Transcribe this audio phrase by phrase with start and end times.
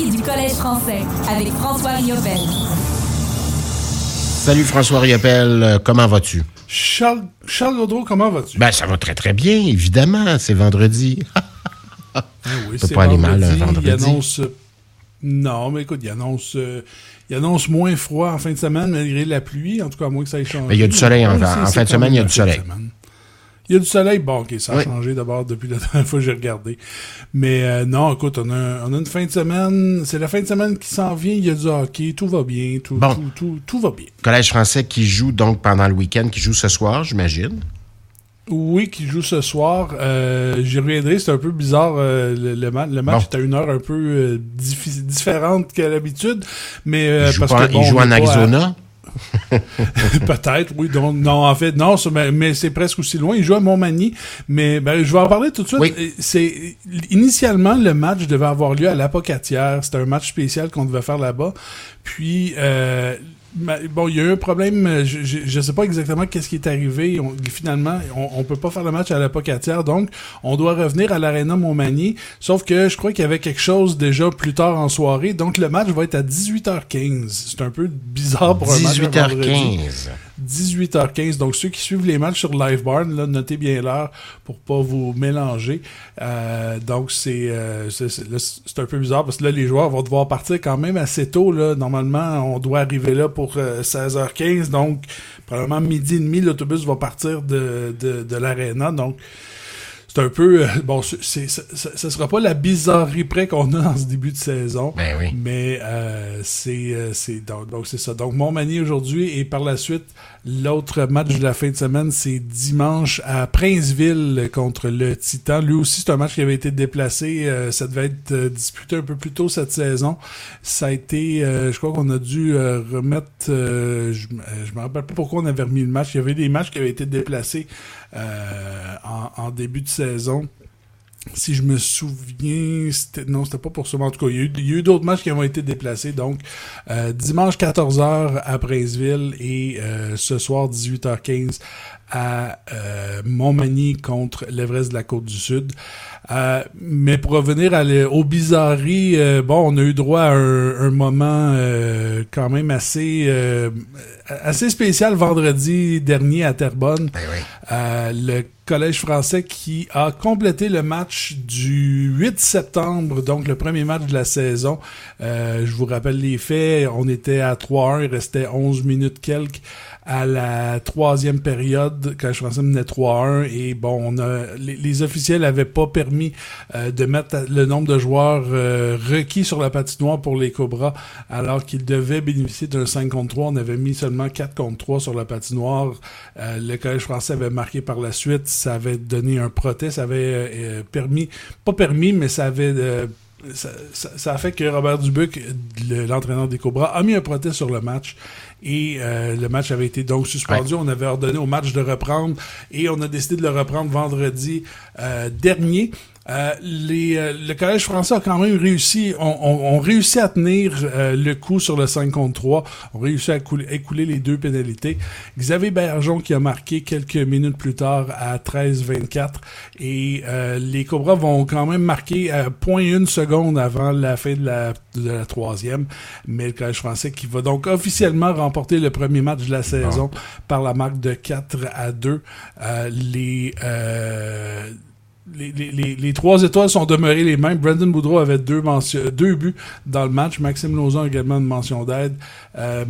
[0.00, 2.38] hockey du Collège français avec François Riopel.
[3.52, 6.42] Salut François Riopel, euh, comment vas-tu?
[6.66, 8.58] Charles, Charles Gaudreau, comment vas-tu?
[8.58, 11.22] Ben, ça va très très bien, évidemment, c'est vendredi.
[12.12, 12.24] Ah
[12.68, 13.90] oui, peut c'est pas aller mal, un Il vendredi.
[13.90, 14.40] annonce...
[14.40, 14.52] euh,
[15.22, 16.82] Non, mais écoute, il annonce, euh,
[17.28, 20.08] il annonce moins froid en fin de semaine malgré la pluie, en tout cas, à
[20.08, 20.64] moins que ça ait changé.
[20.66, 22.32] Mais il y a du soleil en- en fin de semaine, il y a du
[22.32, 22.60] soleil.
[22.64, 22.90] semaine.
[23.70, 24.82] Il y a du soleil, bon, ok, ça a Oui.
[24.84, 26.76] changé d'abord depuis la dernière fois que j'ai regardé.
[27.32, 30.40] Mais euh, non, écoute, on a, on a une fin de semaine, c'est la fin
[30.40, 33.14] de semaine qui s'en vient, il y a du hockey, tout va bien, tout, Bon.
[33.14, 34.06] tout, tout, tout va bien.
[34.22, 37.60] Collège français qui joue donc pendant le week-end, qui joue ce soir, j'imagine.
[38.52, 39.94] Oui, qui joue ce soir.
[40.00, 41.94] Euh, J'y reviendrai, c'est un peu bizarre.
[41.98, 43.28] euh, le, le ma- le match Bon.
[43.30, 46.44] est à une heure un peu différente qu'à l'habitude.
[46.84, 48.74] Mais euh, Il joue, parce pas- que, bon, il joue en à- Arizona?
[50.26, 50.88] Peut-être, oui.
[50.88, 53.36] Donc, non, en fait, non, mais, mais c'est presque aussi loin.
[53.36, 54.14] Il joue à Montmagny.
[54.48, 55.80] Mais ben, je vais en parler tout de suite.
[55.80, 56.14] Oui.
[56.18, 56.76] C'est
[57.10, 59.82] Initialement, le match devait avoir lieu à l'Apocatière.
[59.82, 61.54] C'était un match spécial qu'on devait faire là-bas.
[62.04, 63.16] Puis, euh,
[63.54, 65.04] bon, il y a eu un problème.
[65.04, 67.20] Je, je sais pas exactement qu'est-ce qui est arrivé.
[67.50, 69.84] Finalement, on, on peut pas faire le match à l'Apocatière.
[69.84, 70.10] Donc,
[70.42, 72.16] on doit revenir à l'Arena Montmagny.
[72.38, 75.34] Sauf que je crois qu'il y avait quelque chose déjà plus tard en soirée.
[75.34, 77.28] Donc, le match va être à 18h15.
[77.28, 79.00] C'est un peu bizarre pour un match.
[79.00, 79.50] un vendredi.
[79.50, 80.08] 18h15.
[80.46, 81.36] 18h15.
[81.38, 84.10] Donc, ceux qui suivent les matchs sur Livebarn, là, notez bien l'heure
[84.44, 85.82] pour pas vous mélanger.
[86.20, 89.90] Euh, donc, c'est euh, c'est- c'est c'est un peu bizarre parce que là, les joueurs
[89.90, 91.52] vont devoir partir quand même assez tôt.
[91.52, 91.74] Là.
[91.74, 94.70] Normalement, on doit arriver là pour euh, 16h15.
[94.70, 95.04] Donc,
[95.46, 98.92] probablement midi et demi, l'autobus va partir de, de, de l'aréna.
[98.92, 99.16] Donc,
[100.12, 100.64] c'est un peu...
[100.64, 103.96] euh, bon, c'est, c'est- ça, ça- ça sera pas la bizarrerie près qu'on a dans
[103.96, 104.92] ce début de saison.
[104.96, 105.26] Ben oui.
[105.42, 108.14] Mais euh, c'est euh, c'est donc donc c'est ça.
[108.14, 110.04] Donc Montmagny aujourd'hui et par la suite
[110.46, 115.60] l'autre match de la fin de semaine c'est dimanche à Princeville contre le Titan.
[115.60, 117.44] Lui aussi c'est un match qui avait été déplacé.
[117.46, 120.16] Euh, ça devait être euh, disputé un peu plus tôt cette saison.
[120.62, 123.26] Ça a été, euh, je crois qu'on a dû remettre.
[123.50, 124.26] euh, je
[124.64, 126.14] je me rappelle pas pourquoi on avait remis le match.
[126.14, 127.66] Il y avait des matchs qui avaient été déplacés
[128.16, 129.99] euh, en, en début de saison.
[131.34, 133.98] Si je me souviens, c'était non, c'était pas pour ça.
[133.98, 136.12] mais En tout cas, il y a eu, d'autres matchs qui ont été déplacés.
[136.12, 136.40] Donc,
[136.90, 141.58] euh, dimanche 14h à Princeville et euh, ce soir 18h15
[142.10, 145.72] à euh, Montmagny contre l'Everest de la Côte-du-Sud.
[146.30, 150.30] Euh, mais pour revenir à le- aux bizarreries, euh, bon, on a eu droit à
[150.32, 151.54] un, un moment
[152.30, 153.30] quand même assez
[154.28, 157.10] assez spécial vendredi dernier à Terrebonne.
[157.12, 157.44] Ben oui.
[158.14, 164.06] Le Collège français qui a complété le match du 8 septembre, donc le premier match
[164.06, 164.78] de la saison.
[165.20, 169.60] Euh, je vous rappelle les faits, on était à 3-1, il restait 11 minutes quelques
[170.10, 175.42] à la troisième période, je français menait 3-1, et bon, on a, les, les officiels
[175.42, 176.32] n'avaient pas permis
[176.74, 180.94] euh, de mettre le nombre de joueurs euh, requis sur la patinoire pour les Cobras,
[181.28, 183.48] alors qu'ils devaient bénéficier d'un 5 contre 3.
[183.48, 185.92] On avait mis seulement 4 contre 3 sur la patinoire.
[186.38, 188.48] Euh, le Collège français avait marqué par la suite.
[188.60, 189.96] Ça avait donné un protest.
[189.96, 191.28] Ça avait euh, euh, permis,
[191.64, 192.74] pas permis, mais ça avait...
[193.44, 195.40] euh, ça, ça- ça a fait que Robert Dubuc,
[195.88, 198.16] le- l'entraîneur des Cobras, a mis un protest sur le match
[198.62, 200.74] et euh, le match avait été donc suspendu.
[200.74, 202.36] On avait ordonné au match de reprendre
[202.70, 204.64] et on a décidé de le reprendre vendredi
[204.98, 205.90] euh, dernier.
[206.28, 210.28] Euh, les, euh, le Collège français a quand même réussi, on, on, on réussit à
[210.28, 212.64] tenir euh, le coup sur le 5 contre 3.
[212.94, 214.98] On réussit à couler- écouler les deux pénalités.
[215.38, 219.28] Xavier Bergeron qui a marqué quelques minutes plus tard à 13-24
[219.80, 224.34] et euh, les Cobras vont quand même marquer à point une seconde avant la fin
[224.34, 225.86] de la, de la troisième.
[226.26, 230.10] Mais le Collège français qui va donc officiellement remporter le premier match de la saison
[230.48, 232.22] par la marque de 4 à 2.
[232.60, 234.70] Euh, les, euh,
[235.36, 237.58] les, les, les, les trois étoiles sont demeurées les mêmes.
[237.58, 238.62] Brandon Boudreau avait deux,
[239.12, 239.54] deux buts
[239.86, 240.38] dans le match.
[240.38, 242.14] Maxime Lauzon également une mention d'aide.
[242.58, 242.84] Euh,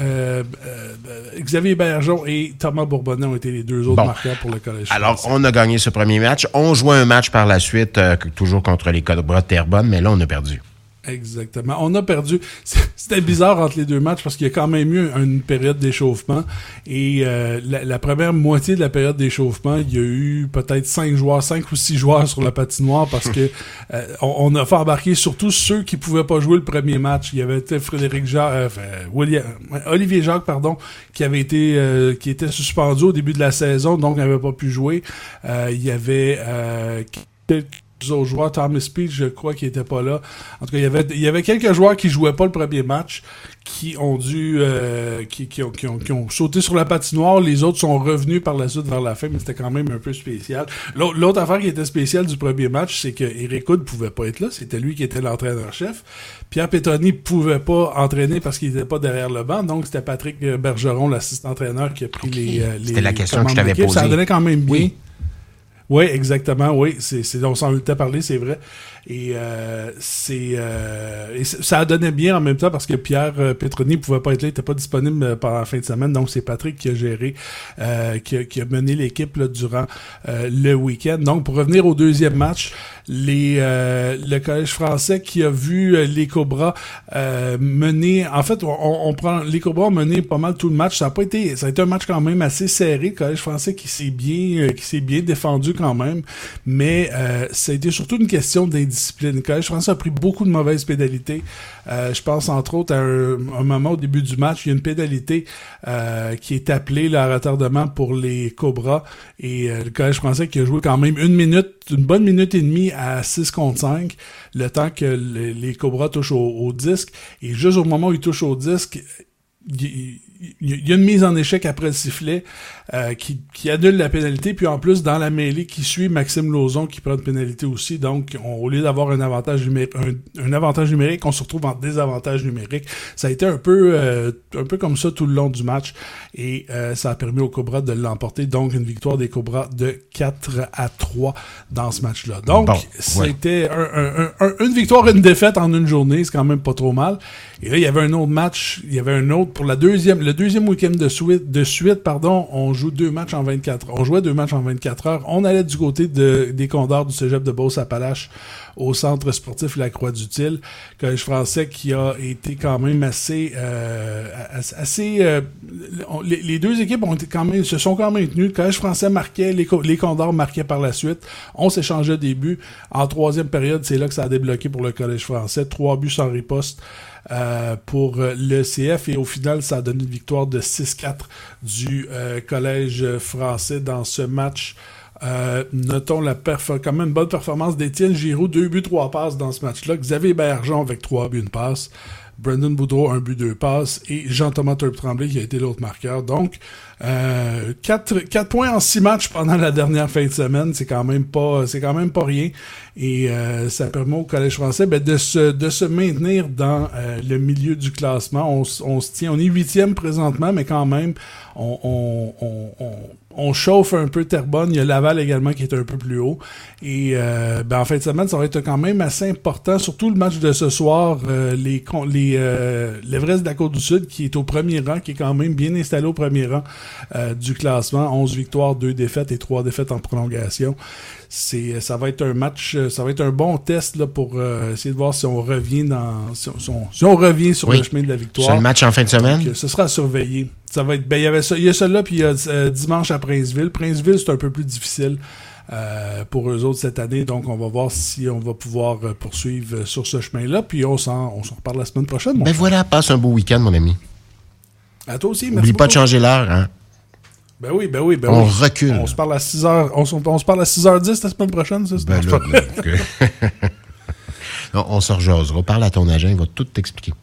[0.00, 4.06] euh, euh, Xavier Bergeron et Thomas Bourbonnais ont été les deux autres Bon.
[4.06, 4.88] marqueurs pour le collège.
[4.90, 5.28] Alors, français.
[5.38, 6.46] on a gagné ce premier match.
[6.54, 10.00] On joue un match par la suite, euh, toujours contre les Cobras de Terrebonne, mais
[10.00, 10.60] là, on a perdu.
[11.06, 11.76] Exactement.
[11.80, 12.40] On a perdu.
[12.96, 15.78] C'était bizarre entre les deux matchs parce qu'il y a quand même eu une période
[15.78, 16.44] d'échauffement.
[16.86, 20.86] Et euh, la, la première moitié de la période d'échauffement, il y a eu peut-être
[20.86, 23.50] cinq joueurs, cinq ou six joueurs sur la patinoire parce que
[23.94, 27.32] euh, on, on a fait embarquer surtout ceux qui pouvaient pas jouer le premier match.
[27.32, 28.82] Il y avait Frédéric Jacques, euh, enfin,
[29.12, 29.44] William,
[29.86, 30.76] Olivier Jacques, pardon,
[31.12, 34.52] qui avait été euh, qui était suspendu au début de la saison, donc n'avait pas
[34.52, 35.02] pu jouer.
[35.44, 37.02] Euh, il y avait euh,
[37.46, 38.52] quelques autres joueurs.
[38.52, 40.20] Thomas Speed, je crois qu'il était pas là.
[40.60, 42.52] En tout cas, il y avait, il y avait quelques joueurs qui jouaient pas le
[42.52, 43.22] premier match,
[43.64, 47.40] qui ont dû, euh, qui, qui, ont, qui, ont, qui, ont, sauté sur la patinoire.
[47.40, 49.98] Les autres sont revenus par la suite vers la fin, mais c'était quand même un
[49.98, 50.66] peu spécial.
[50.94, 54.40] L'autre affaire qui était spéciale du premier match, c'est que Eric Hood pouvait pas être
[54.40, 54.48] là.
[54.50, 56.04] C'était lui qui était l'entraîneur-chef.
[56.50, 59.62] Pierre Petroni pouvait pas entraîner parce qu'il était pas derrière le banc.
[59.62, 62.88] Donc, c'était Patrick Bergeron, l'assistant-entraîneur, qui a pris les, euh, les.
[62.88, 63.88] C'était la question que je t'avais posée.
[63.88, 64.74] Ça donnait quand même bien.
[64.74, 64.94] Oui.
[65.88, 66.96] Oui, exactement, oui.
[66.98, 68.58] C'est, on s'en était parlé, c'est vrai.
[69.08, 73.54] Et, euh, c'est, euh, ça a donné bien en même temps parce que Pierre euh,
[73.54, 76.12] Petroni pouvait pas être là, il était pas disponible euh, pendant la fin de semaine.
[76.12, 77.34] Donc, c'est Patrick qui a géré,
[77.78, 79.86] euh, qui, a, qui, a, mené l'équipe durant
[80.26, 81.18] le week-end.
[81.20, 82.72] Donc, pour revenir au deuxième match,
[83.06, 86.74] les, le Collège français qui a vu les Cobras
[87.60, 88.26] mener...
[88.26, 90.98] En fait, on, on, prend les Cobras ont mené pas mal tout le match.
[90.98, 91.54] Ça a pas été...
[91.54, 93.10] Ça a été un match quand même assez serré.
[93.10, 96.22] Le Collège français qui s'est bien, qui s'est bien défendu quand même.
[96.64, 97.10] Mais
[97.52, 100.84] ça a été surtout une question d'indiscipline Le Collège français a pris beaucoup de mauvaises
[100.84, 101.42] pénalités.
[101.88, 104.74] Euh, je pense entre autres à un, moment au début du match, il y a
[104.74, 105.44] une pénalité
[105.86, 109.04] euh, qui est appelée là, à retardement pour les Cobras
[109.38, 112.54] et euh, le Collège français qui a joué quand même une minute, une bonne minute
[112.54, 114.16] et demie à 6 contre 5,
[114.54, 117.12] le temps que les, Cobras touchent au, au, disque.
[117.42, 118.98] Et juste au moment où ils touchent au disque,
[119.68, 120.20] il,
[120.60, 122.44] y a une mise en échec après le sifflet
[122.94, 124.54] euh, qui, qui, annule la pénalité.
[124.54, 127.98] Puis en plus, dans la mêlée qui suit, Maxime Lauzon qui prend une pénalité aussi.
[127.98, 129.94] Donc, on, au lieu d'avoir un avantage numérique,
[130.38, 132.84] un, avantage numérique, on se retrouve en désavantage numérique.
[133.16, 135.94] Ça a été un peu, euh, un peu comme ça tout le long du match.
[136.34, 138.46] Et euh, ça a permis aux Cobras de l'emporter.
[138.46, 141.34] Donc, une victoire des Cobras de 4 à 3
[141.72, 142.40] dans ce match-là.
[142.42, 142.68] Donc,
[142.98, 144.30] c'était un,
[144.60, 146.22] une victoire une défaite en une journée.
[146.22, 147.18] C'est quand même pas trop mal.
[147.62, 148.80] Et là, il y avait un autre match.
[148.84, 152.02] Il y avait un autre pour la deuxième le deuxième week-end de suite, de suite,
[152.02, 153.98] pardon, on joue deux matchs en 24 heures.
[153.98, 155.24] On jouait deux matchs en 24 heures.
[155.26, 158.28] On allait du côté de, des Condors du Cégep de Beauce-Appalaches
[158.76, 160.60] au centre sportif La Croix-du-Til.
[161.00, 163.52] Collège français qui a été quand même assez...
[163.56, 164.28] Euh,
[164.76, 165.40] assez euh,
[166.22, 168.48] les, deux équipes ont été quand même, se sont quand même tenues.
[168.48, 171.26] Le Collège français marquait, les, les Condors marquaient par la suite.
[171.54, 172.58] On s'échangeait au début.
[172.90, 175.64] En troisième période, c'est là que ça a débloqué pour le Collège français.
[175.64, 176.82] Trois buts sans riposte.
[177.32, 181.22] Euh, pour le CF et au final ça a donné une victoire de 6-4
[181.60, 184.76] du euh, collège français dans ce match.
[185.22, 189.50] Euh, notons la quand même une bonne performance d'Étienne Giroud, deux buts, trois passes dans
[189.50, 189.96] ce match-là.
[189.96, 191.90] Xavier Bergeron avec trois buts, une passe.
[192.38, 194.02] Brendan Boudreau, un but, deux passes.
[194.08, 196.22] Et Jean-Thomas Turp-Tremblay qui a été l'autre marqueur.
[196.22, 196.58] Donc,
[197.04, 201.24] euh, 4, points en 6 matchs pendant la dernière fin de semaine, c'est quand même
[201.24, 202.50] pas c'est quand même pas rien.
[202.96, 207.18] Et euh, ça permet au Collège français ben, de, se, de se maintenir dans euh,
[207.28, 208.50] le milieu du classement.
[208.50, 211.12] On, on se tient, on est huitième présentement, mais quand même,
[211.54, 212.32] on,
[213.36, 214.70] on, chauffe un peu Terrebonne.
[214.70, 216.38] Il y a Laval également qui est un peu plus haut.
[216.82, 220.08] Et euh, ben, en fin de semaine, ça va être quand même assez important, surtout
[220.08, 221.18] le match de ce soir,
[221.54, 221.80] les
[222.32, 226.06] l'Everest de la Côte-du-Sud qui est au premier rang, qui est quand même bien installé
[226.06, 226.64] au premier rang
[227.14, 228.12] euh, du classement.
[228.22, 230.76] 11 victoires, 2 défaites et 3 défaites en prolongation.
[231.28, 234.72] C'est, ça va être un match, ça va être un bon test là, pour euh,
[234.72, 238.02] essayer de voir si on revient dans, si on, si on revient sur le chemin
[238.02, 238.48] de la victoire.
[238.48, 239.42] C'est le match en fin de semaine?
[239.42, 240.50] Donc, ce sera à surveiller.
[240.70, 242.24] Ça va être, ben, il y avait ça, il y a celui-là, puis il y
[242.24, 243.70] a euh, dimanche à Princeville.
[243.70, 245.18] Princeville, c'est un peu plus difficile.
[245.72, 247.24] Euh, pour eux autres cette année.
[247.24, 250.62] Donc, on va voir si on va pouvoir poursuivre sur ce chemin-là.
[250.62, 252.40] Puis, on s'en, on s'en reparle la semaine prochaine.
[252.40, 253.96] Ben voilà, passe un beau week-end, mon ami.
[255.08, 255.56] À toi aussi, merci.
[255.56, 256.68] N'oublie pas de changer l'heure, hein.
[257.58, 258.50] Ben oui, ben oui, ben on oui.
[258.60, 258.98] recule.
[259.00, 261.96] On se parle à 6h, on, on se parle à 6h10 la semaine prochaine, ça?
[262.06, 262.98] Ben là, ben,
[264.74, 265.62] on, on se rejasera.
[265.62, 267.14] Parle à ton agent, il va tout t'expliquer.